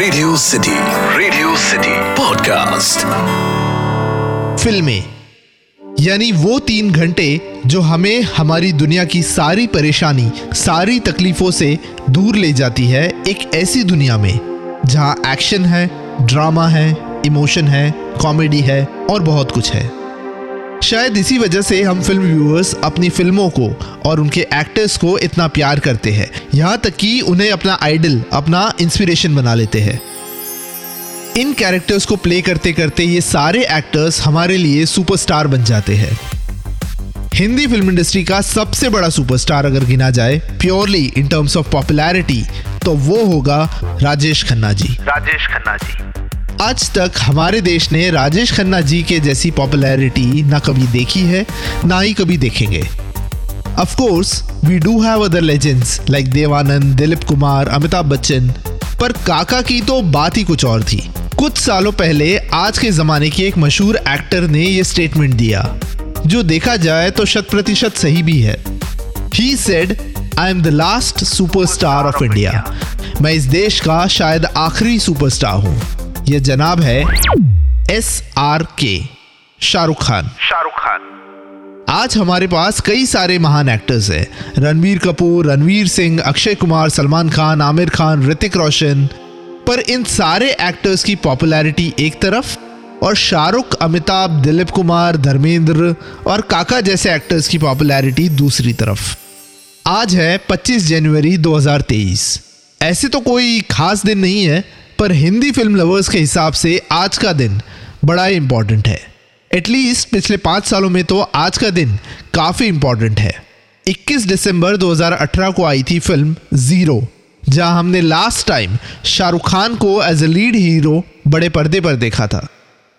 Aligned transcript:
Radio 0.00 0.36
city 0.36 0.74
radio 1.18 1.56
city 1.56 1.94
podcast 2.16 3.00
फ़िल्में, 4.62 5.04
यानी 6.00 6.30
वो 6.32 6.58
तीन 6.58 6.90
घंटे 6.92 7.26
जो 7.66 7.80
हमें 7.80 8.22
हमारी 8.36 8.72
दुनिया 8.72 9.04
की 9.04 9.22
सारी 9.22 9.66
परेशानी, 9.66 10.30
सारी 10.54 10.98
तकलीफों 11.00 11.50
से 11.50 11.78
दूर 12.10 12.36
ले 12.36 12.52
जाती 12.52 12.86
है 12.86 13.06
एक 13.28 13.54
ऐसी 13.54 13.84
दुनिया 13.84 14.16
में, 14.18 14.40
जहाँ 14.86 15.14
एक्शन 15.26 15.64
है, 15.64 15.86
ड्रामा 16.26 16.66
है, 16.68 16.96
इमोशन 17.26 17.68
है, 17.68 17.90
कॉमेडी 18.22 18.60
है 18.60 18.84
और 19.10 19.22
बहुत 19.22 19.52
कुछ 19.52 19.72
है। 19.72 19.99
शायद 20.82 21.16
इसी 21.16 21.36
वजह 21.38 21.62
से 21.62 21.82
हम 21.82 22.00
फ़िल्म 22.02 22.22
व्यूअर्स 22.22 22.74
अपनी 22.84 23.08
फ़िल्मों 23.08 23.48
को 23.50 23.68
और 24.06 24.20
उनके 24.20 24.40
एक्टर्स 24.54 24.96
को 24.96 25.16
इतना 25.18 25.46
प्यार 25.48 25.80
करते 25.80 26.10
हैं। 26.10 26.30
यहाँ 26.54 26.78
तक 26.78 26.96
कि 26.96 27.20
उन्हें 27.20 27.50
अपना 27.50 27.78
आइडल 27.82 28.20
अपना 28.32 28.72
इंस्पिरेशन 28.80 29.34
बना 29.34 29.54
लेते 29.54 29.80
हैं। 29.80 30.00
इन 31.38 31.52
कैरेक्टर्स 31.52 32.06
को 32.06 32.16
प्ले 32.16 32.40
करते 32.42 32.72
करते 32.72 33.04
ये 33.04 33.20
सारे 33.20 33.64
एक्टर्स 33.70 34.20
हमारे 34.20 34.56
लिए 34.56 34.86
सुपरस्टार 34.86 35.46
बन 35.46 35.64
जाते 35.64 35.94
हैं। 35.94 36.18
हिंदी 37.34 37.66
फ़िल्म 37.66 37.90
इंडस्ट्री 37.90 38.24
का 38.24 38.40
सबसे 38.40 38.88
बड़ा 38.88 39.08
सुपरस्टार 39.08 39.66
अगर 39.66 39.84
गिना 39.84 40.10
जाए 40.10 40.38
purely 40.60 41.04
in 41.16 41.28
terms 41.28 41.56
of 41.56 41.70
popularity 41.70 42.42
तो 42.84 42.94
वो 42.98 43.24
होगा 43.24 43.62
राजेश 44.02 44.44
खन्ना 44.44 44.72
जी। 44.72 44.96
राजेश 45.02 45.46
खन्ना 45.46 45.76
जी। 45.76 46.28
आज 46.60 46.90
तक 46.90 47.12
हमारे 47.18 47.60
देश 47.60 47.90
ने 47.92 48.08
राजेश 48.10 48.52
खन्ना 48.52 48.80
जी 48.80 49.02
के 49.02 49.18
जैसी 49.20 49.50
पॉपुलैरिटी 49.50 50.42
ना 50.42 50.58
कभी 50.58 50.86
देखी 50.88 51.20
है, 51.20 51.44
ना 51.84 52.00
ही 52.00 52.12
कभी 52.14 52.36
देखेंगे। 52.38 52.82
Of 53.78 53.94
course 53.96 54.32
we 54.64 54.78
do 54.78 55.00
have 55.02 55.24
other 55.24 55.40
legends 55.40 56.00
like 56.10 56.28
Dev Anand 56.30 56.94
Dilip 56.96 57.22
Kumar 57.24 57.68
Amitabh 57.68 58.06
Bachchan 58.06 58.48
पर 59.00 59.12
काका 59.26 59.60
की 59.62 59.80
तो 59.80 60.00
बात 60.02 60.36
ही 60.36 60.42
कुछ 60.44 60.64
और 60.64 60.82
थी। 60.82 61.00
कुछ 61.38 61.58
सालों 61.58 61.92
पहले 61.92 62.36
आज 62.54 62.78
के 62.78 62.90
जमाने 62.90 63.30
के 63.30 63.42
एक 63.42 63.56
मशहूर 63.58 63.96
एक्टर 63.96 64.48
ने 64.48 64.64
यह 64.64 64.82
स्टेटमेंट 64.82 65.34
दिया। 65.34 65.62
जो 66.26 66.42
देखा 66.42 66.74
जाए 66.76 67.10
तो 67.10 67.24
शत 67.26 67.46
प्रतिशत 67.50 67.96
सही 67.96 68.22
भी 68.22 68.40
है। 68.40 68.56
He 69.34 69.54
said 69.56 69.96
I 70.38 70.50
am 70.50 70.62
the 70.62 70.66
last 70.66 71.24
superstar 71.24 72.06
of 72.06 72.22
India 72.24 72.64
मैं 73.20 73.32
इस 73.32 73.44
देश 73.46 73.80
का 73.80 74.06
शायद 74.08 74.44
आखिरी 74.46 74.98
सुपरस्टार 74.98 75.58
हूँ। 75.58 75.80
ये 76.30 76.40
जनाब 76.40 76.80
है 76.80 77.04
एस 77.90 78.22
आर 78.38 78.62
के 78.62 79.00
शाहरुख 79.60 80.02
खान। 80.02 80.30
शाहरुख 80.40 80.72
खान। 80.72 81.86
आज 81.88 82.16
हमारे 82.16 82.46
पास 82.46 82.80
कई 82.80 83.06
सारे 83.06 83.38
महान 83.38 83.68
एक्टर्स 83.68 84.10
हैं। 84.10 84.26
रणवीर 84.58 84.98
कपूर 84.98 85.46
रणवीर 85.46 85.88
सिंह 85.88 86.20
अक्षय 86.22 86.54
कुमार 86.54 86.88
सलमान 86.88 87.30
खान 87.30 87.62
आमिर 87.62 87.90
खान 87.90 88.28
ऋतिक 88.28 88.56
रोशन। 88.56 89.08
पर 89.66 89.80
इन 89.80 90.04
सारे 90.04 90.50
एक्टर्स 90.60 91.04
की 91.04 91.16
पॉपुलैरिटी 91.16 91.94
एक 91.98 92.22
तरफ़ 92.22 92.56
और 93.04 93.16
शाहरुख 93.16 93.74
अमिताभ 93.74 94.30
दिलीप 94.30 94.70
कुमार 94.70 95.16
धर्मेंद्र 95.16 95.94
और 96.26 96.40
काका 96.40 96.80
जैसे 96.80 97.14
एक्टर्स 97.14 97.48
की 97.48 97.58
पॉपुलैरिटी 97.58 98.28
दूसरी 98.28 98.72
तरफ़। 98.72 99.16
आज 99.86 100.14
है 100.14 100.38
25 100.48 100.86
जनवरी 100.86 101.36
2023 101.38 102.40
ऐसे 102.82 103.08
तो 103.08 103.20
कोई 103.20 103.60
खास 103.60 104.06
दिन 104.06 104.18
नहीं 104.18 104.44
है 104.44 104.79
पर 105.00 105.12
हिंदी 105.12 105.50
फ़िल्म 105.50 105.76
लवर्स 105.76 106.08
के 106.08 106.18
हिसाब 106.18 106.52
से 106.52 106.70
आज 106.92 107.18
का 107.18 107.32
दिन 107.32 107.60
बड़ा 108.04 108.24
ही 108.24 108.34
इंपॉर्टेंट 108.36 108.88
है। 108.88 108.98
एटलीस्ट 109.50 110.08
पिछले 110.08 110.36
पाँच 110.36 110.64
सालों 110.64 110.88
में 110.90 111.02
तो 111.04 111.20
आज 111.20 111.58
का 111.58 111.70
दिन 111.70 111.96
काफ़ी 112.34 112.66
इंपॉर्टेंट 112.66 113.20
है। 113.20 113.32
21 113.86 114.26
दिसंबर 114.26 114.76
2018 114.76 115.52
को 115.52 115.64
आई 115.64 115.82
थी 115.82 115.98
फ़िल्म 115.98 116.34
ज़ीरो 116.54 117.00
जहाँ 117.42 117.78
हमने 117.78 118.00
लास्ट 118.00 118.46
टाइम 118.46 118.76
शाहरुख 119.04 119.48
खान 119.50 119.76
को 119.76 120.02
एज 120.02 120.22
ए 120.22 120.26
लीड 120.26 120.56
हीरो 120.56 121.02
बड़े 121.28 121.48
पर्दे 121.48 121.80
पर 121.80 121.96
देखा 121.96 122.26
था। 122.26 122.46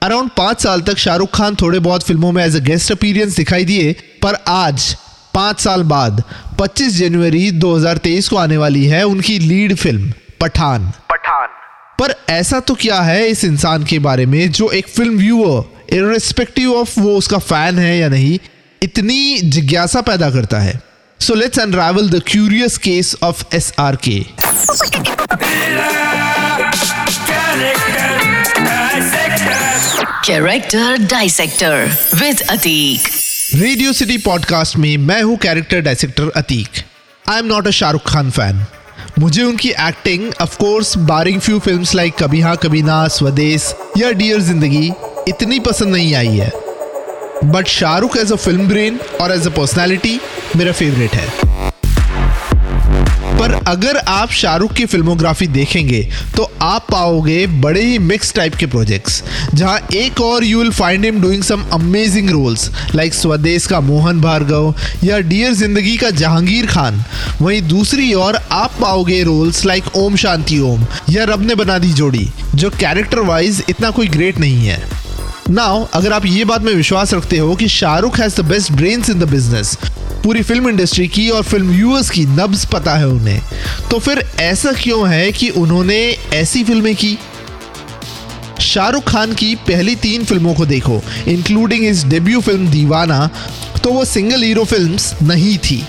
अराउंड 0.01 0.29
पाँच 0.37 0.61
साल 0.61 0.81
तक 0.81 0.97
शाहरुख 0.97 1.35
खान 1.35 1.55
थोड़े 1.55 1.79
बहुत 1.79 2.03
फ़िल्मों 2.03 2.31
में 2.31 2.43
एज 2.45 2.55
ए 2.55 2.59
गेस्ट 2.59 2.91
अपीरियंस 2.91 3.35
दिखाई 3.35 3.65
दिए, 3.65 3.93
पर 4.23 4.37
आज, 4.47 4.95
पाँच 5.33 5.59
साल 5.59 5.83
बाद 5.83 6.23
25 6.59 6.97
जनवरी 6.97 7.51
2023 7.59 8.27
को 8.29 8.37
आने 8.37 8.57
वाली 8.57 8.85
है 8.85 9.03
उनकी 9.03 9.39
लीड 9.39 9.75
फ़िल्म 9.75 10.13
पठान। 10.41 10.91
पर 12.01 12.13
ऐसा 12.29 12.59
तो 12.59 12.73
क्या 12.75 12.99
है 13.01 13.27
इस 13.27 13.43
इंसान 13.43 13.83
के 13.83 13.99
बारे 13.99 14.25
में 14.25 14.51
जो 14.51 14.69
एक 14.71 14.87
फ़िल्म 14.87 15.17
व्यूअर 15.17 15.95
इरिस्पेक्टिव 15.95 16.73
ऑफ़ 16.73 16.99
वो 16.99 17.15
उसका 17.17 17.37
फ़ैन 17.37 17.79
है 17.79 17.97
या 17.97 18.07
नहीं 18.09 18.39
इतनी 18.83 19.37
जिज्ञासा 19.39 20.01
पैदा 20.01 20.29
करता 20.31 20.59
है? 20.59 20.79
So 21.19 21.35
let's 21.35 21.59
unravel 21.59 22.09
the 22.09 22.21
curious 22.27 22.77
case 22.77 23.15
of 23.23 23.43
S 23.55 23.73
R 23.79 23.95
K 23.95 24.19
character 30.25 30.97
dissector 30.97 31.85
with 32.15 32.41
Atik 32.41 33.09
radio 33.55 33.93
city 33.93 34.17
podcast 34.17 34.77
में 34.77 34.97
मैं 34.97 35.21
हूँ 35.23 35.37
character 35.37 35.81
dissector 35.81 36.31
Atik 36.35 36.83
I 37.29 37.39
am 37.39 37.45
not 37.45 37.67
a 37.67 37.71
Shahrukh 37.71 38.09
Khan 38.09 38.31
fan 38.31 38.65
मुझे 39.19 39.43
उनकी 39.43 39.69
acting 39.69 40.31
of 40.41 40.57
course 40.57 40.97
barring 40.97 41.39
few 41.41 41.59
films 41.59 41.93
like 41.95 42.15
कभी 42.19 42.39
हाँ 42.41 42.55
कभी 42.57 42.81
ना, 42.81 43.07
स्वदेश 43.07 43.73
या 43.97 44.11
डियर 44.11 44.39
ज़िंदगी, 44.41 44.91
इतनी 45.27 45.59
पसंद 45.59 45.93
नहीं 45.95 46.13
आई 46.15 46.37
है. 46.37 46.51
But 47.43 47.67
Shahrukh 47.67 48.17
as 48.17 48.31
a 48.31 48.35
film 48.35 48.67
brain 48.67 48.99
और 49.21 49.31
एज 49.31 49.47
अ 49.47 49.49
पर्सनैलिटी 49.49 50.19
मेरा 50.55 50.71
फेवरेट 50.71 51.11
है. 51.11 51.50
पर 53.41 53.51
अगर 53.67 53.97
आप 53.97 54.31
शाहरुख 54.31 54.73
की 54.73 54.85
फिल्मोग्राफी 54.85 55.47
देखेंगे 55.49 56.01
तो 56.37 56.43
आप 56.61 56.87
पाओगे 56.91 57.45
बड़े 57.61 57.81
ही 57.81 57.97
मिक्स 57.99 58.33
टाइप 58.33 58.55
के 58.55 58.65
प्रोजेक्ट्स 58.67 59.23
जहाँ 59.53 59.79
एक 59.95 60.21
और 60.21 60.43
you 60.43 60.59
will 60.59 60.71
find 60.71 61.05
him 61.05 61.21
doing 61.21 61.43
some 61.43 61.63
amazing 61.73 62.29
roles 62.29 62.69
like 62.95 63.13
Swades 63.13 63.65
का 63.67 63.79
मोहन 63.81 64.21
भार्गव 64.21 64.73
या 65.03 65.19
डियर 65.21 65.53
ज़िंदगी 65.53 65.95
का 65.97 66.09
जहांगीर 66.11 66.67
खान। 66.67 67.03
वहीं 67.41 67.61
दूसरी 67.67 68.13
ओर 68.13 68.35
आप 68.51 68.75
पाओगे 68.81 69.21
रोल्स 69.23 69.65
लाइक 69.65 69.95
ओम 69.97 70.15
शांति 70.15 70.59
ओम 70.61 70.85
या 71.09 71.23
रब 71.23 71.41
ने 71.41 71.55
बना 71.55 71.77
दी 71.77 71.91
जोड़ी, 71.93 72.27
जो 72.55 72.69
कैरेक्टर 72.71 73.19
वाइज 73.21 73.63
इतना 73.69 73.89
कोई 73.89 74.07
ग्रेट 74.07 74.39
नहीं 74.39 74.67
है। 74.67 74.81
नाउ 75.49 75.85
अगर 75.93 76.13
आप 76.13 76.25
ये 76.25 76.45
बात 76.45 76.61
में 76.61 76.73
विश्वास 76.73 77.13
रखते 77.13 77.37
हो 77.37 77.55
कि 77.55 77.67
Shahrukh 77.69 78.19
has 78.19 78.41
the 78.41 78.45
best 78.45 78.71
brains 78.71 79.09
in 79.09 79.19
the 79.19 79.29
business 79.29 79.77
पूरी 80.23 80.41
फ़िल्म 80.41 80.69
इंडस्ट्री 80.69 81.07
की 81.07 81.29
और 81.29 81.43
फ़िल्म 81.43 81.69
व्यूअर्स 81.69 82.09
की 82.09 82.25
नब्ज 82.25 82.65
पता 82.65 82.95
है 82.95 83.07
उन्हें। 83.07 83.41
तो 83.91 83.99
फिर 83.99 84.23
ऐसा 84.39 84.71
क्यों 84.73 85.07
है 85.09 85.31
कि 85.31 85.49
उन्होंने 85.49 85.97
ऐसी 86.33 86.63
फ़िल्में 86.63 86.95
की? 86.95 87.17
शाहरुख 88.61 89.03
खान 89.03 89.33
की 89.33 89.53
पहली 89.67 89.95
तीन 89.95 90.25
फ़िल्मों 90.25 90.53
को 90.53 90.65
देखो 90.65 91.01
इंक्लूडिंग 91.27 91.85
इस 91.85 92.03
डेब्यू 92.05 92.41
फ़िल्म 92.41 92.67
दीवाना 92.67 93.29
तो 93.83 93.91
वो 93.91 94.05
सिंगल 94.05 94.43
हीरो 94.43 94.63
फिल्म्स 94.65 95.13
नहीं 95.23 95.57
थी। 95.59 95.83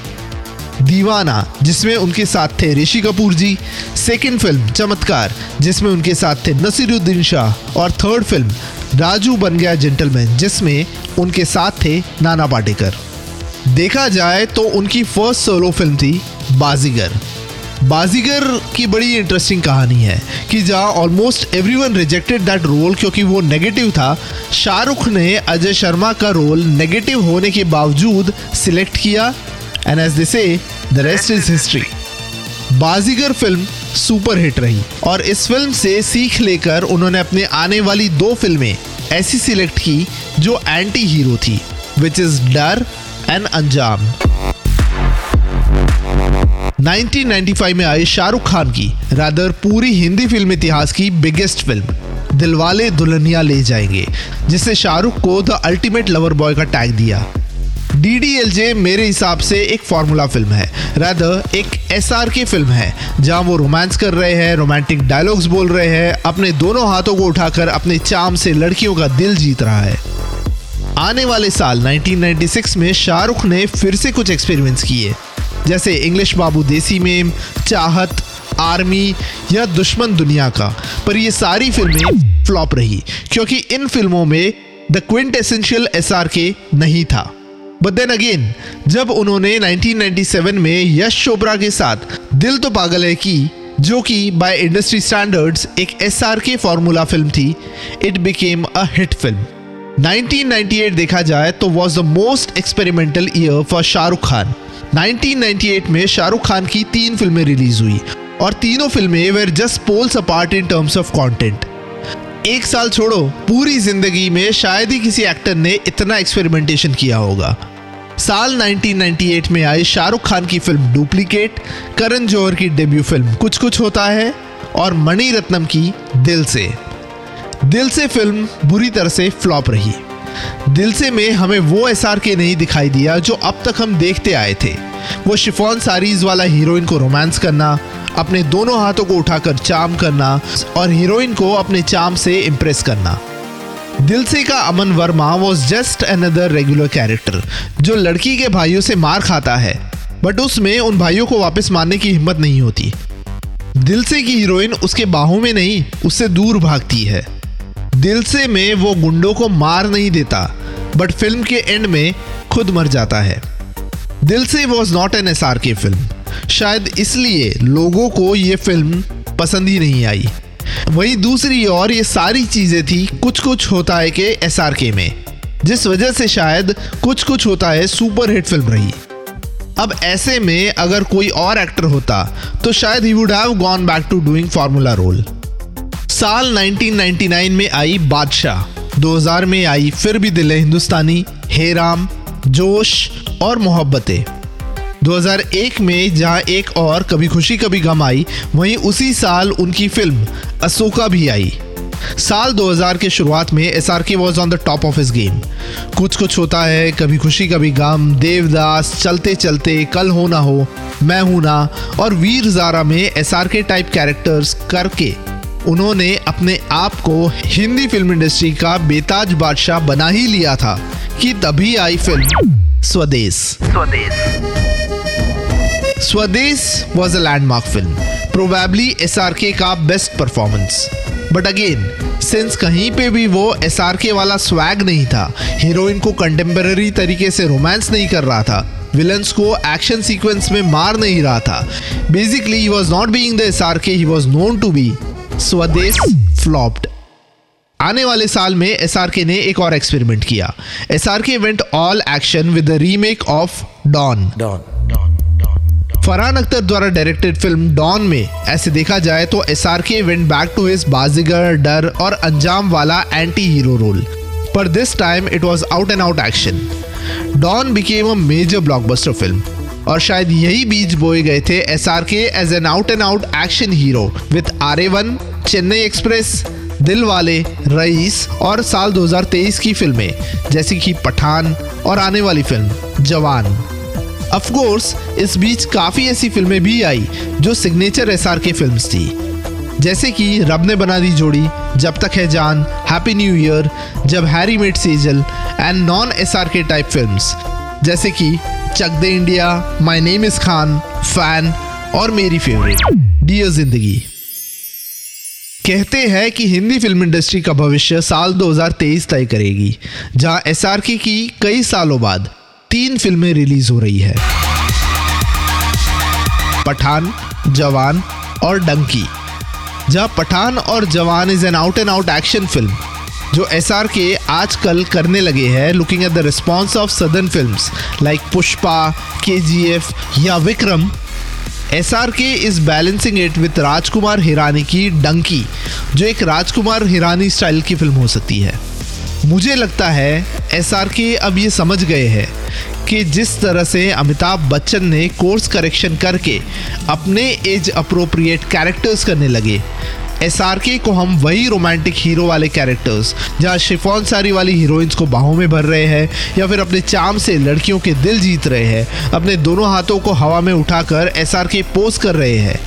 दीवाना, 0.82 1.46
जिसमें 1.62 1.94
उनके 1.96 2.26
साथ 2.26 2.48
थे 2.62 2.72
ऋषि 2.74 3.00
कपूर 3.00 3.34
जी। 3.34 3.56
सेकेंड 3.96 4.38
फ़िल्म 4.40 4.70
चमत्कार, 4.70 5.32
जिसमें 5.60 5.90
उनके 5.90 6.14
साथ 6.14 6.46
थे 6.46 6.54
नसीरुद्दीन 6.54 7.22
शाह। 7.22 7.78
और 7.78 7.92
थर्ड 7.92 8.24
फ़िल्म 8.24 8.98
राजू 8.98 9.36
बन 9.36 9.58
गया 9.58 9.74
जेंटलमैन 9.74 10.36
जिसमें 10.36 10.86
उनके 11.18 11.44
साथ 11.44 11.84
थे 11.84 11.98
नाना 12.22 12.46
पाटेकर। 12.46 12.94
देखा 13.74 14.08
जाए 14.08 14.46
तो 14.46 14.62
उनकी 14.78 15.02
फ़र्स्ट 15.04 15.40
सोलो 15.40 15.70
फ़िल्म 15.70 15.96
थी 15.96 16.20
बाजीगर। 16.58 17.12
बाजीगर 17.84 18.44
की 18.76 18.86
बड़ी 18.86 19.14
इंटरेस्टिंग 19.16 19.62
कहानी 19.62 20.02
है 20.02 20.20
कि 20.50 20.60
जहाँ 20.62 20.90
almost 20.94 21.54
everyone 21.54 21.96
rejected 21.96 22.42
that 22.42 22.62
role 22.62 22.94
क्योंकि 22.94 23.22
वो 23.22 23.40
नेगेटिव 23.40 23.90
था, 23.90 24.16
शाहरुख 24.52 25.08
ने 25.08 25.34
अजय 25.36 25.72
शर्मा 25.74 26.12
का 26.12 26.30
रोल 26.30 26.62
नेगेटिव 26.62 27.20
होने 27.22 27.50
के 27.50 27.64
बावजूद 27.66 28.32
सिलेक्ट 28.54 28.96
किया 28.96 29.32
and 29.86 30.00
as 30.00 30.12
they 30.12 30.24
say 30.24 30.44
the 30.92 30.98
rest 31.00 31.30
is 31.30 31.50
history 31.52 31.82
Baazigar 32.78 33.32
film 33.32 33.64
super 33.96 34.38
hit 34.38 34.58
रही, 34.60 34.82
और 35.04 35.20
इस 35.22 35.46
फ़िल्म 35.48 35.72
से 35.72 36.00
सीख 36.02 36.40
लेकर 36.40 36.82
उन्होंने 36.84 37.18
अपने 37.18 37.44
आने 37.44 37.80
वाली 37.80 38.08
दो 38.08 38.34
फ़िल्में 38.34 38.76
ऐसी 39.12 39.38
सिलेक्ट 39.38 39.78
की 39.78 40.06
जो 40.38 40.60
एंटी 40.68 41.06
हीरो 41.06 41.36
थी 41.38 41.60
विच 41.98 42.20
इज़ 42.20 42.40
डर 42.44 42.84
एंड 43.30 43.46
अंजाम। 43.46 44.06
1995 46.82 47.74
में 47.74 47.84
आई 47.84 48.04
शाहरुख 48.04 48.48
खान 48.48 48.70
की 48.70 48.92
रादर 49.12 49.50
पूरी 49.62 49.92
हिंदी 49.94 50.26
फ़िल्म 50.26 50.52
इतिहास 50.52 50.92
की 50.92 51.10
बिगेस्ट 51.20 51.64
फ़िल्म 51.66 52.36
दिलवाले 52.38 52.90
दुल्हनिया 52.90 53.42
ले 53.42 53.62
जाएँगे 53.62 54.06
जिससे 54.48 54.74
शाहरुख 54.74 55.20
को 55.20 55.40
द 55.42 55.60
अल्टीमेट 55.64 56.10
लवर 56.10 56.32
बॉय 56.32 56.54
का 56.54 56.64
टैग 56.64 56.90
दिया। 56.96 57.24
डी 57.94 58.18
डी 58.18 58.34
एल 58.38 58.50
जे 58.50 58.72
मेरे 58.74 59.06
हिसाब 59.06 59.38
से 59.38 59.60
एक 59.64 59.82
फॉर्मूला 59.82 60.26
फ़िल्म 60.26 60.48
है 60.48 60.70
रादर 60.98 61.56
एक 61.56 61.66
एस 61.92 62.12
आर 62.12 62.28
के 62.28 62.44
फ़िल्म 62.44 62.68
है, 62.68 62.94
जहाँ 63.20 63.40
वो 63.42 63.56
रोमांस 63.56 63.96
कर 63.96 64.14
रहे 64.14 64.34
हैं 64.34 64.54
रोमांटिक 64.56 65.02
डायलॉग्स 65.08 65.46
बोल 65.46 65.68
रहे 65.68 65.88
हैं, 65.88 66.12
अपने 66.22 66.52
दोनों 66.52 66.88
हाथों 66.88 67.16
को 67.16 67.24
उठाकर 67.24 67.68
अपने 67.68 67.98
चाम 67.98 68.34
से 68.34 68.52
लड़कियों 68.52 68.94
का 68.94 69.08
दिल 69.08 69.36
जीत 69.36 69.62
रहा 69.62 69.80
है। 69.80 69.96
आने 70.98 71.24
वाले 71.24 71.50
साल 71.50 71.80
1996 71.80 72.76
में 72.76 72.92
शाहरुख 72.92 73.44
ने 73.44 73.66
फिर 73.66 73.94
से 73.94 74.12
कुछ 74.12 74.30
एक्सपेरिमेंट्स 74.30 74.82
किए। 74.82 75.14
जैसे 75.66 75.94
इंग्लिश 75.94 76.34
बाबू 76.34 76.64
देसी 76.64 76.98
में 76.98 77.32
चाहत, 77.68 78.22
आर्मी 78.60 79.14
या 79.52 79.66
दुश्मन 79.66 80.16
दुनिया 80.16 80.48
का। 80.48 80.68
पर 81.06 81.16
ये 81.16 81.30
सारी 81.30 81.70
फ़िल्में 81.70 82.44
फ्लॉप 82.44 82.74
रही, 82.74 83.02
क्योंकि 83.32 83.56
इन 83.56 83.86
फ़िल्मों 83.86 84.24
में 84.24 84.52
द 84.92 84.98
क्विंट 84.98 85.36
एसेंशियल 85.36 85.88
एस 85.94 86.12
नहीं 86.74 87.04
था। 87.04 87.32
बट 87.82 87.92
देन 87.92 88.10
अगेन 88.10 88.54
जब 88.88 89.10
उन्होंने 89.10 89.58
1997 89.58 90.58
में 90.58 90.96
यश 90.96 91.24
चोपड़ा 91.24 91.56
के 91.56 91.70
साथ 91.70 91.96
दिल 92.34 92.58
तो 92.58 92.70
पागल 92.70 93.04
है 93.04 93.14
की, 93.14 93.50
जो 93.80 94.02
कि 94.02 94.30
बाय 94.30 94.56
इंडस्ट्री 94.56 95.00
स्टैंडर्ड्स 95.00 95.68
एक 95.78 96.02
एस 96.02 96.20
फॉर्मूला 96.60 97.04
फ़िल्म 97.04 97.30
थी 97.30 97.54
it 98.02 98.18
became 98.18 98.64
a 98.64 98.84
hit 98.92 99.14
film 99.14 99.44
1998 100.00 100.94
देखा 100.94 101.20
जाए 101.22 101.50
तो 101.52 101.68
was 101.68 101.98
the 102.00 102.04
most 102.04 102.58
experimental 102.58 103.28
year 103.36 103.62
for 103.62 103.82
Shahrukh 103.82 104.26
Khan. 104.26 104.52
1998 104.96 105.88
में 105.90 106.06
शाहरुख 106.06 106.46
खान 106.46 106.66
की 106.66 106.82
तीन 106.92 107.16
फ़िल्में 107.16 107.44
रिलीज़ 107.44 107.82
हुई 107.82 108.00
और 108.40 108.52
तीनों 108.52 108.88
फ़िल्में 108.88 109.30
were 109.30 109.50
just 109.50 109.80
poles 109.82 110.16
apart 110.16 110.54
in 110.54 110.66
terms 110.66 110.96
of 110.96 111.10
content 111.10 111.64
एक 112.46 112.64
साल 112.64 112.88
छोड़ो, 112.90 113.20
पूरी 113.48 113.78
ज़िंदगी 113.78 114.28
में 114.30 114.50
शायद 114.52 114.92
ही 114.92 114.98
किसी 115.00 115.22
एक्टर 115.22 115.54
ने 115.54 115.78
इतना 115.86 116.16
एक्सपेरिमेंटेशन 116.18 116.94
किया 116.94 117.16
होगा। 117.16 117.56
साल 118.18 118.56
1998 118.62 119.50
में 119.50 119.62
आई 119.64 119.84
शाहरुख 119.84 120.26
खान 120.26 120.46
की 120.46 120.58
फ़िल्म 120.58 120.92
डुप्लीकेट, 120.94 121.60
करण 121.98 122.26
जौहर 122.26 122.54
की 122.54 122.68
डेब्यू 122.70 123.02
फ़िल्म 123.02 123.34
कुछ 123.34 123.58
कुछ 123.58 123.80
होता 123.80 124.06
है 124.06 124.32
और 124.76 124.94
मणि 124.94 125.30
रत्नम 125.30 125.64
की 125.66 125.92
दिल 126.16 126.44
से। 126.44 126.68
दिल 127.64 127.88
से 127.88 128.06
फ़िल्म 128.06 128.48
बुरी 128.64 128.90
तरह 128.90 129.08
से 129.08 129.30
फ्लॉप 129.30 129.70
रही। 129.70 129.92
दिल 130.68 130.92
से 130.92 131.10
में 131.10 131.30
हमें 131.32 131.58
वो 131.58 131.88
एस 131.88 132.04
आर 132.06 132.18
के 132.18 132.36
नहीं 132.36 132.56
दिखाई 132.56 132.88
दिया 132.90 133.18
जो 133.18 133.34
अब 133.34 133.62
तक 133.64 133.80
हम 133.82 133.94
देखते 133.94 134.32
आए 134.32 134.54
थे। 134.54 134.72
वो 135.26 135.36
शिफॉन 135.36 135.80
सारीज 135.80 136.24
वाला 136.24 136.44
हीरोइन 136.44 136.86
को 136.86 136.98
रोमांस 136.98 137.38
करना, 137.38 137.78
अपने 138.16 138.42
दोनों 138.42 138.80
हाथों 138.80 139.04
को 139.04 139.14
उठाकर 139.14 139.56
चाम 139.56 139.96
करना 139.96 140.40
और 140.76 140.90
हीरोइन 140.90 141.34
को 141.34 141.52
अपने 141.52 141.82
चाम 141.82 142.14
से 142.14 142.38
इम्प्रेस 142.40 142.82
करना। 142.82 143.18
दिल 144.00 144.24
से 144.24 144.44
का 144.44 144.58
Aman 144.58 144.92
Varma 144.92 145.34
was 145.34 145.66
just 145.66 146.02
another 146.02 146.50
regular 146.50 146.88
character 146.88 147.42
जो 147.80 147.94
लड़की 147.94 148.36
के 148.36 148.48
भाइयों 148.48 148.80
से 148.80 148.94
मार 148.94 149.20
खाता 149.20 149.56
है 149.56 149.92
बट 150.24 150.40
उसमें 150.40 150.78
उन 150.80 150.98
भाइयों 150.98 151.26
को 151.26 151.38
वापस 151.38 151.70
मारने 151.70 151.98
की 151.98 152.10
हिम्मत 152.10 152.38
नहीं 152.38 152.60
होती। 152.60 152.92
दिल 153.76 154.04
से 154.04 154.22
की 154.22 154.32
हीरोइन 154.32 154.72
उसके 154.72 155.04
बाहों 155.04 155.40
में 155.40 155.52
नहीं, 155.52 155.84
उससे 156.06 156.28
दूर 156.28 156.58
भागती 156.58 157.04
है। 157.04 157.31
दिल 157.92 158.22
से 158.22 158.46
में 158.46 158.74
वो 158.74 158.94
गुंडों 158.94 159.32
को 159.34 159.48
मार 159.48 159.86
नहीं 159.86 160.10
देता 160.10 160.40
बट 160.96 161.12
फ़िल्म 161.12 161.42
के 161.42 161.56
एंड 161.56 161.86
में 161.86 162.14
खुद 162.52 162.70
मर 162.70 162.88
जाता 162.88 163.20
है। 163.20 163.40
Dil 164.24 164.46
Se 164.46 164.64
was 164.66 164.92
not 164.94 165.14
an 165.14 165.28
S 165.28 165.42
R 165.44 165.58
K 165.58 165.74
film 165.74 166.48
शायद 166.50 166.88
इसलिए 166.98 167.52
लोगों 167.62 168.08
को 168.10 168.34
ये 168.34 168.56
फ़िल्म 168.56 169.02
पसंद 169.38 169.68
ही 169.68 169.78
नहीं 169.78 170.04
आई। 170.04 170.28
वही 170.88 171.16
दूसरी 171.16 171.64
और 171.66 171.92
ये 171.92 172.04
सारी 172.04 172.44
चीज़ें 172.46 172.84
थी 172.86 173.04
कुछ 173.22 173.40
कुछ 173.40 173.70
होता 173.72 173.98
है 173.98 174.10
के 174.10 174.30
एस 174.42 174.58
आर 174.60 174.74
के 174.74 174.90
में, 174.92 175.24
जिस 175.64 175.86
वजह 175.86 176.12
से 176.12 176.28
शायद 176.28 176.74
कुछ 177.04 177.22
कुछ 177.22 177.46
होता 177.46 177.70
है 177.70 177.86
सुपर 177.86 178.30
हिट 178.30 178.46
फ़िल्म 178.46 178.68
रही। 178.68 178.92
अब 179.78 179.94
ऐसे 180.04 180.38
में 180.38 180.70
अगर 180.70 181.04
कोई 181.04 181.28
और 181.28 181.58
एक्टर 181.58 181.84
होता 181.84 182.24
तो 182.64 182.72
शायद 182.72 183.04
he 183.04 183.12
would 183.12 183.32
have 183.32 183.54
gone 183.58 183.86
back 183.86 184.06
to 184.10 184.20
doing 184.20 184.48
formula 184.48 184.94
role 184.94 185.24
साल 186.12 186.58
1999 186.58 187.50
में 187.50 187.70
आई 187.70 187.98
बादशाह। 187.98 188.98
2000 189.00 189.44
में 189.44 189.64
आई 189.64 189.90
फिर 189.90 190.18
भी 190.18 190.30
दिल 190.30 190.52
हिंदुस्तानी 190.52 191.24
हे 191.46 191.72
राम 191.72 192.08
जोश 192.46 193.10
और 193.42 193.58
मोहब्बतें। 193.58 194.24
2001 195.04 195.80
में 195.80 196.14
जहाँ 196.14 196.40
एक 196.40 196.76
और 196.76 197.02
कभी 197.02 197.26
खुशी, 197.26 197.56
कभी 197.56 197.80
गम 197.80 198.02
आई, 198.02 198.26
वहीं 198.54 198.76
उसी 198.76 199.12
साल 199.14 199.52
उनकी 199.52 199.88
फ़िल्म 199.88 200.26
अशोका 200.62 201.08
भी 201.08 201.28
आई। 201.28 201.52
साल 202.18 202.52
2000 202.52 202.96
के 202.96 203.10
शुरुआत 203.10 203.52
में 203.52 203.64
S 203.64 203.90
R 203.90 204.02
K 204.02 204.16
was 204.16 204.40
on 204.40 204.50
the 204.50 204.58
top 204.66 204.84
of 204.84 204.98
his 205.00 205.10
game 205.10 205.40
Kuch 205.98 206.16
Kuch 206.16 206.38
Hota 206.38 206.64
है, 206.64 206.92
कभी 206.92 207.16
खुशी, 207.16 207.48
कभी 207.48 207.70
गम, 207.70 208.14
देवदास 208.14 208.94
चलते 209.02 209.34
चलते 209.34 209.84
कल 209.84 210.10
हो 210.10 210.26
ना 210.28 210.38
हो, 210.38 210.66
मैं 211.02 211.20
हूँ 211.22 211.42
ना, 211.42 211.68
और 212.00 212.14
वीर 212.14 212.50
जारा 212.50 212.82
में 212.82 213.02
S 213.02 213.34
R 213.34 213.48
K 213.48 213.62
type 213.62 213.90
characters 213.94 214.54
करके। 214.70 215.31
उन्होंने 215.68 216.14
अपने 216.28 216.58
आप 216.72 216.94
को 217.00 217.26
हिंदी 217.34 217.86
फ़िल्म 217.86 218.12
इंडस्ट्री 218.12 218.50
का 218.52 218.76
बेताज 218.78 219.32
बादशाह 219.32 219.80
बना 219.80 220.08
ही 220.08 220.26
लिया 220.26 220.56
था 220.56 220.74
कि 221.20 221.32
तभी 221.34 221.74
आई 221.76 221.96
film 221.96 222.82
Swades. 222.82 223.34
Swades. 223.62 224.12
Swades 226.02 226.84
was 226.96 227.16
a 227.16 227.20
landmark 227.20 227.64
film 227.64 227.94
probably 228.32 228.88
S 229.00 229.18
R 229.18 229.34
K 229.34 229.52
का 229.52 229.74
best 229.74 230.18
performance 230.18 230.88
but 231.32 231.46
again 231.46 231.88
since 232.22 232.56
कहीं 232.56 232.90
पे 232.90 233.08
भी 233.10 233.26
वो 233.26 233.54
एस 233.64 233.80
आर 233.80 233.96
के 233.96 234.12
वाला 234.12 234.36
स्वैग 234.36 234.82
नहीं 234.82 235.06
था 235.06 235.32
हीरोइन 235.38 235.98
को 235.98 236.12
कंटेम्पररी 236.12 236.90
तरीके 236.90 237.30
से 237.30 237.46
रोमांस 237.46 237.90
नहीं 237.90 238.08
कर 238.08 238.24
रहा 238.24 238.42
था 238.42 238.90
विलन्स 238.94 239.32
को 239.32 239.56
एक्शन 239.66 240.02
सीक्वेंस 240.02 240.50
में 240.52 240.60
मार 240.62 240.96
नहीं 240.96 241.22
रहा 241.22 241.40
था। 241.40 241.66
Basically 242.10 242.56
he 242.56 242.68
was 242.68 242.90
not 242.90 243.08
being 243.08 243.38
the 243.38 243.40
S 243.40 243.62
R 243.62 243.78
K 243.78 243.92
he 243.92 244.04
was 244.04 244.28
known 244.28 244.58
to 244.58 244.70
be 244.72 244.92
Swades 245.40 245.96
flopped 246.42 246.86
आने 247.80 248.04
वाले 248.04 248.26
साल 248.28 248.54
में 248.54 248.68
एस 248.68 248.96
ने 249.18 249.36
एक 249.36 249.58
और 249.60 249.74
एक्सपेरिमेंट 249.74 250.24
किया। 250.24 250.52
S 250.90 251.08
R 251.08 251.22
K 251.22 251.36
went 251.36 251.62
all 251.74 252.02
action 252.08 252.50
with 252.50 252.68
the 252.68 252.76
remake 252.82 253.22
of 253.28 253.62
Don 253.88 254.28
Farhan 256.06 256.36
Akhtar 256.36 256.60
द्वारा 256.60 256.88
directed 256.88 257.36
film 257.38 257.74
Don 257.74 258.02
में। 258.02 258.28
ऐसे 258.48 258.70
देखा 258.70 258.98
जाए 258.98 259.26
तो 259.26 259.42
S 259.44 259.66
R 259.66 259.82
K 259.82 260.00
went 260.02 260.28
back 260.28 260.52
to 260.56 260.66
his 260.66 260.84
Baazigar 260.88 261.56
Darr 261.62 261.86
और 262.00 262.12
अंजाम 262.12 262.70
वाला 262.70 263.02
एंटी 263.14 263.46
हीरो 263.48 263.76
रोल 263.76 264.04
पर 264.54 264.68
this 264.68 264.96
time 264.98 265.28
it 265.28 265.44
was 265.44 265.64
out 265.72 265.90
and 265.90 266.00
out 266.00 266.18
action 266.18 266.60
Don 267.36 267.72
became 267.74 268.10
a 268.10 268.14
major 268.14 268.60
blockbuster 268.60 269.12
film 269.12 269.42
और 269.88 270.00
शायद 270.00 270.30
यही 270.30 270.64
बीज 270.64 270.94
बोए 270.94 271.22
गए 271.22 271.40
थे 271.40 271.58
S 271.72 271.88
R 271.88 272.04
K 272.04 272.22
as 272.40 272.52
an 272.52 272.66
out 272.66 272.90
and 272.90 273.02
out 273.02 273.24
action 273.36 273.72
hero 273.72 274.04
with 274.32 274.52
R 274.62 274.80
A 274.80 274.88
one 274.88 275.18
Chennai 275.48 275.78
Express 275.78 276.44
Dilwale 277.04 277.38
Raees 277.68 278.28
और 278.42 278.62
साल 278.62 278.92
2023 278.92 279.58
की 279.58 279.72
फ़िल्में 279.72 280.12
जैसे 280.50 280.76
कि 280.76 280.92
पठान 281.04 281.52
और 281.86 281.98
आने 281.98 282.20
वाली 282.20 282.42
फ़िल्म 282.42 283.04
जवान। 283.04 283.46
ऑफ़ 284.34 284.52
कोर्स 284.52 284.94
इस 285.18 285.36
बीच 285.38 285.64
काफ़ी 285.64 286.06
ऐसी 286.08 286.28
फ़िल्में 286.28 286.62
भी 286.62 286.80
आई 286.82 287.06
जो 287.40 287.54
signature 287.54 288.10
S 288.10 288.26
R 288.26 288.38
K 288.38 288.52
film 288.52 288.78
थी। 288.78 289.06
जैसे 289.80 290.10
कि 290.10 290.38
रब 290.38 290.66
ने 290.66 290.76
बना 290.76 290.98
दी 290.98 291.10
जोड़ी, 291.10 291.46
Jab 291.76 291.98
Tak 291.98 292.16
Hai 292.16 292.26
Jaan 292.28 292.64
happy 292.90 293.14
new 293.14 293.34
year 293.36 293.70
Jab 294.06 294.24
Harry 294.24 294.58
met 294.58 294.76
Sejal 294.76 295.24
and 295.60 295.84
non 295.86 296.12
S 296.12 296.36
R 296.36 296.48
K 296.48 296.62
type 296.62 296.86
film 296.86 297.18
जैसे 297.84 298.10
कि 298.10 298.36
Chak 298.76 298.90
De 299.00 299.08
India 299.08 299.78
my 299.82 300.00
name 300.00 300.24
is 300.24 300.38
Khan 300.40 300.78
fan 301.04 301.52
और 301.94 302.10
मेरी 302.10 302.38
फेवरेट 302.38 302.82
डियर 303.24 303.48
ज़िंदगी 303.48 304.02
कहते 305.66 305.98
हैं 306.08 306.30
कि 306.32 306.46
हिंदी 306.48 306.78
फ़िल्म 306.78 307.02
इंडस्ट्री 307.02 307.40
का 307.40 307.52
भविष्य 307.52 308.00
साल 308.02 308.32
2023 308.34 309.06
तय 309.08 309.26
करेगी, 309.26 309.76
जहाँ 310.16 310.40
एसआरके 310.46 310.96
की 310.96 311.16
कई 311.42 311.62
सालों 311.62 312.00
बाद 312.00 312.28
तीन 312.70 312.98
फ़िल्में 312.98 313.32
रिलीज़ 313.34 313.70
हो 313.72 313.78
रही 313.78 313.98
है। 313.98 314.14
पठान, 316.66 317.12
जवान 317.48 318.02
और 318.44 318.64
डंकी। 318.64 319.04
जहाँ 319.90 320.08
पठान 320.18 320.58
और 320.58 320.84
Jawan 320.84 321.30
is 321.30 321.46
an 321.46 321.54
out 321.54 321.78
and 321.78 321.88
out 321.88 322.08
action 322.08 322.46
film 322.46 322.91
जो 323.34 323.46
एस 323.52 323.70
आर 323.72 323.86
के 323.86 324.14
आजकल 324.30 324.82
करने 324.92 325.20
लगे 325.20 325.46
हैं 325.48 325.72
looking 325.72 326.02
at 326.04 326.12
the 326.12 326.18
response 326.24 326.76
of 326.76 326.90
southern 326.90 327.28
film 327.28 327.56
like 328.02 328.20
Pushpa 328.32 328.90
K 329.24 329.38
G 329.40 329.64
F 329.66 329.92
या 330.20 330.36
Vikram 330.48 330.90
S 331.74 331.92
R 331.94 332.10
K 332.10 332.32
is 332.46 332.60
balancing 332.60 333.18
it 333.18 333.38
with 333.38 333.58
Rajkumar 333.58 334.20
Hirani 334.20 334.62
की 334.64 334.88
डंकी 335.02 335.44
जो 335.94 336.06
एक 336.06 336.22
Rajkumar 336.22 336.86
Hirani 336.86 337.30
style 337.30 337.62
की 337.62 337.74
फ़िल्म 337.74 337.94
हो 337.94 338.06
सकती 338.06 338.40
है। 338.40 338.58
मुझे 339.26 339.54
लगता 339.54 339.88
है 339.90 340.24
एस 340.54 340.72
आर 340.74 340.88
के 340.88 341.14
अब 341.16 341.38
ये 341.38 341.50
समझ 341.50 341.82
गए 341.84 342.06
हैं 342.08 342.28
कि 342.88 343.02
जिस 343.16 343.40
तरह 343.40 343.64
से 343.64 343.90
अमिताभ 343.90 344.48
बच्चन 344.50 344.84
ने 344.84 345.06
कोर्स 345.18 345.46
करेक्शन 345.48 345.96
करके 345.96 346.38
अपने 346.88 347.22
एज 347.46 347.70
अप्रोप्रिएट 347.70 348.44
कैरेक्टर्स 348.52 349.04
करने 349.04 349.28
लगे 349.28 349.60
एसआरके 350.22 350.76
को 350.78 350.92
हम 350.92 351.16
वही 351.18 351.46
रोमांटिक 351.48 351.94
हीरो 351.96 352.26
वाले 352.26 352.48
कैरेक्टर्स 352.48 353.14
जहाँ 353.40 353.56
शिफॉन 353.58 354.04
सारी 354.04 354.32
वाली 354.32 354.52
हीरोइंस 354.52 354.94
को 354.94 355.06
बाहों 355.06 355.34
में 355.34 355.48
भर 355.50 355.64
रहे 355.64 355.86
हैं, 355.86 356.08
या 356.38 356.46
फिर 356.46 356.60
अपने 356.60 356.80
चाम 356.80 357.18
से 357.18 357.36
लड़कियों 357.38 357.78
के 357.78 357.92
दिल 357.94 358.20
जीत 358.20 358.46
रहे 358.46 358.64
हैं, 358.64 359.10
अपने 359.10 359.36
दोनों 359.36 359.70
हाथों 359.72 359.98
को 359.98 360.12
हवा 360.12 360.40
में 360.40 360.52
उठाकर 360.52 361.12
एस 361.16 361.34
आर 361.34 361.46
के 361.46 361.62
पोज 361.74 361.98
कर 361.98 362.14
रहे 362.14 362.36
हैं। 362.38 362.58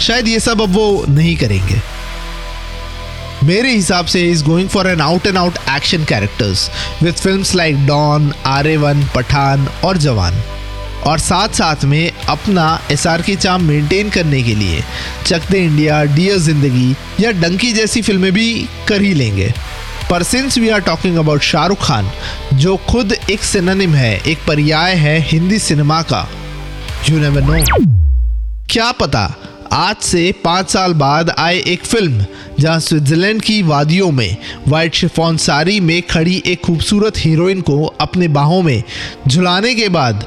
शायद 0.00 0.28
ये 0.28 0.40
सब 0.40 0.62
अब 0.62 0.74
वो 0.74 1.04
नहीं 1.08 1.36
करेंगे। 1.36 1.80
मेरे 3.44 3.70
हिसाब 3.70 4.06
से 4.06 4.20
is 4.30 4.44
going 4.44 4.68
for 4.68 4.86
an 4.86 5.00
out 5.00 5.26
and 5.26 5.36
out 5.36 5.58
action 5.70 6.04
characters 6.04 6.70
with 7.02 7.14
film 7.14 7.44
like 7.54 7.86
Don 7.86 8.32
R 8.46 8.76
one, 8.76 9.08
Pathaan 9.14 9.68
और 9.84 9.96
जवान। 9.98 10.42
और 11.06 11.18
साथ 11.18 11.48
साथ 11.48 11.84
में 11.84 12.12
अपना 12.28 12.66
एस 12.90 13.06
आर 13.06 13.22
के 13.22 13.36
चाम 13.36 13.62
मेंटेन 13.62 14.10
करने 14.10 14.42
के 14.42 14.54
लिए 14.54 14.82
चक 15.26 15.50
दे 15.50 15.58
इंडिया 15.58 16.04
डियर 16.04 16.38
ज़िंदगी 16.38 16.96
या 17.20 17.32
डंकी 17.32 17.72
जैसी 17.72 18.02
फ़िल्में 18.02 18.32
भी 18.32 18.68
कर 18.88 19.02
ही 19.02 19.14
लेंगे। 19.14 19.52
पर 20.10 20.22
since 20.22 20.58
we 20.58 20.68
are 20.68 20.80
talking 20.80 21.16
about 21.16 21.42
Shahrukh 21.42 21.84
Khan 21.84 22.10
जो 22.54 22.76
खुद 22.76 23.12
एक 23.30 23.42
सिनोनिम 23.42 23.94
है, 23.94 24.20
एक 24.26 24.38
पर्याय 24.48 24.94
है 24.94 25.18
हिंदी 25.20 25.58
सिनेमा 25.58 26.02
का 26.02 26.28
यू 27.10 27.18
नेवर 27.20 27.42
नो 27.42 27.64
क्या 28.70 28.92
पता 28.92 29.34
आज 29.72 29.96
से 29.96 30.32
पाँच 30.44 30.70
साल 30.70 30.94
बाद 30.94 31.30
आए 31.30 31.58
एक 31.58 31.84
फ़िल्म 31.84 32.26
जहाँ 32.60 32.80
स्विट्जरलैंड 32.80 33.42
की 33.42 33.62
वादियों 33.62 34.10
में 34.10 34.36
वाइट 34.68 34.94
शिफॉन 34.94 35.36
साड़ी 35.36 35.80
में 35.80 36.02
खड़ी 36.02 36.42
एक 36.46 36.60
खूबसूरत 36.60 37.18
हीरोइन 37.18 37.60
को 37.60 37.84
अपने 38.00 38.28
बाहों 38.28 38.62
में 38.62 38.82
झुलाने 39.28 39.74
के 39.74 39.88
बाद 39.88 40.26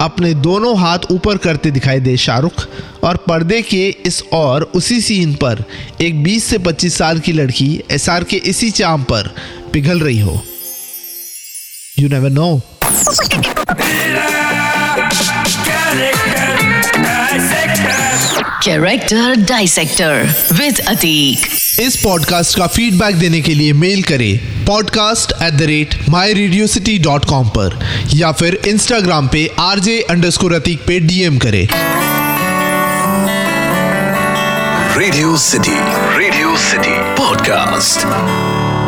अपने 0.00 0.34
दोनों 0.34 0.78
हाथ 0.78 0.98
ऊपर 1.10 1.36
करते 1.36 1.70
दिखाई 1.70 2.00
दे 2.00 2.16
शाहरुख 2.16 2.68
और 3.04 3.16
पर्दे 3.16 3.62
के 3.62 3.88
इस 3.88 4.22
और 4.32 4.62
उसी 4.62 5.00
सीन 5.00 5.34
पर 5.34 5.64
एक 6.00 6.24
20 6.24 6.40
से 6.40 6.58
25 6.58 6.96
साल 6.96 7.18
की 7.18 7.32
लड़की 7.32 7.80
एसआर 7.90 8.24
के 8.24 8.36
इसी 8.36 8.70
चाम 8.70 9.02
पर 9.02 9.34
पिघल 9.72 10.00
रही 10.00 10.20
हो। 10.20 10.42
You 11.98 12.08
never 12.08 12.30
know 12.30 12.60
Character 18.62 19.36
Dissector 19.36 20.24
with 20.52 20.80
Atik. 20.80 21.46
इस 21.80 22.00
पॉडकास्ट 22.04 22.58
का 22.58 22.66
फीडबैक 22.66 23.16
देने 23.16 23.40
के 23.40 23.54
लिए 23.54 23.72
मेल 23.72 24.02
करें। 24.02 24.55
Podcast 24.66 25.32
at 25.42 25.54
the 25.54 25.62
rate 25.62 25.94
my 26.08 26.32
radio 26.32 26.66
city 26.66 26.98
dot 26.98 27.24
com 27.24 27.48
पर, 27.48 27.78
या 28.14 28.32
फिर 28.32 28.60
इंस्टाग्राम 28.68 29.28
पे 29.28 29.50
R 29.58 29.78
J 29.78 30.00
under 30.10 30.30
score 30.30 30.54
Atik 30.54 30.80
पे 30.86 31.00
डीएम 31.00 31.38
करें 31.38 31.66
radio 34.98 35.36
city 35.36 35.78
radio 36.18 36.56
city 36.56 36.96
Podcast. 37.16 38.85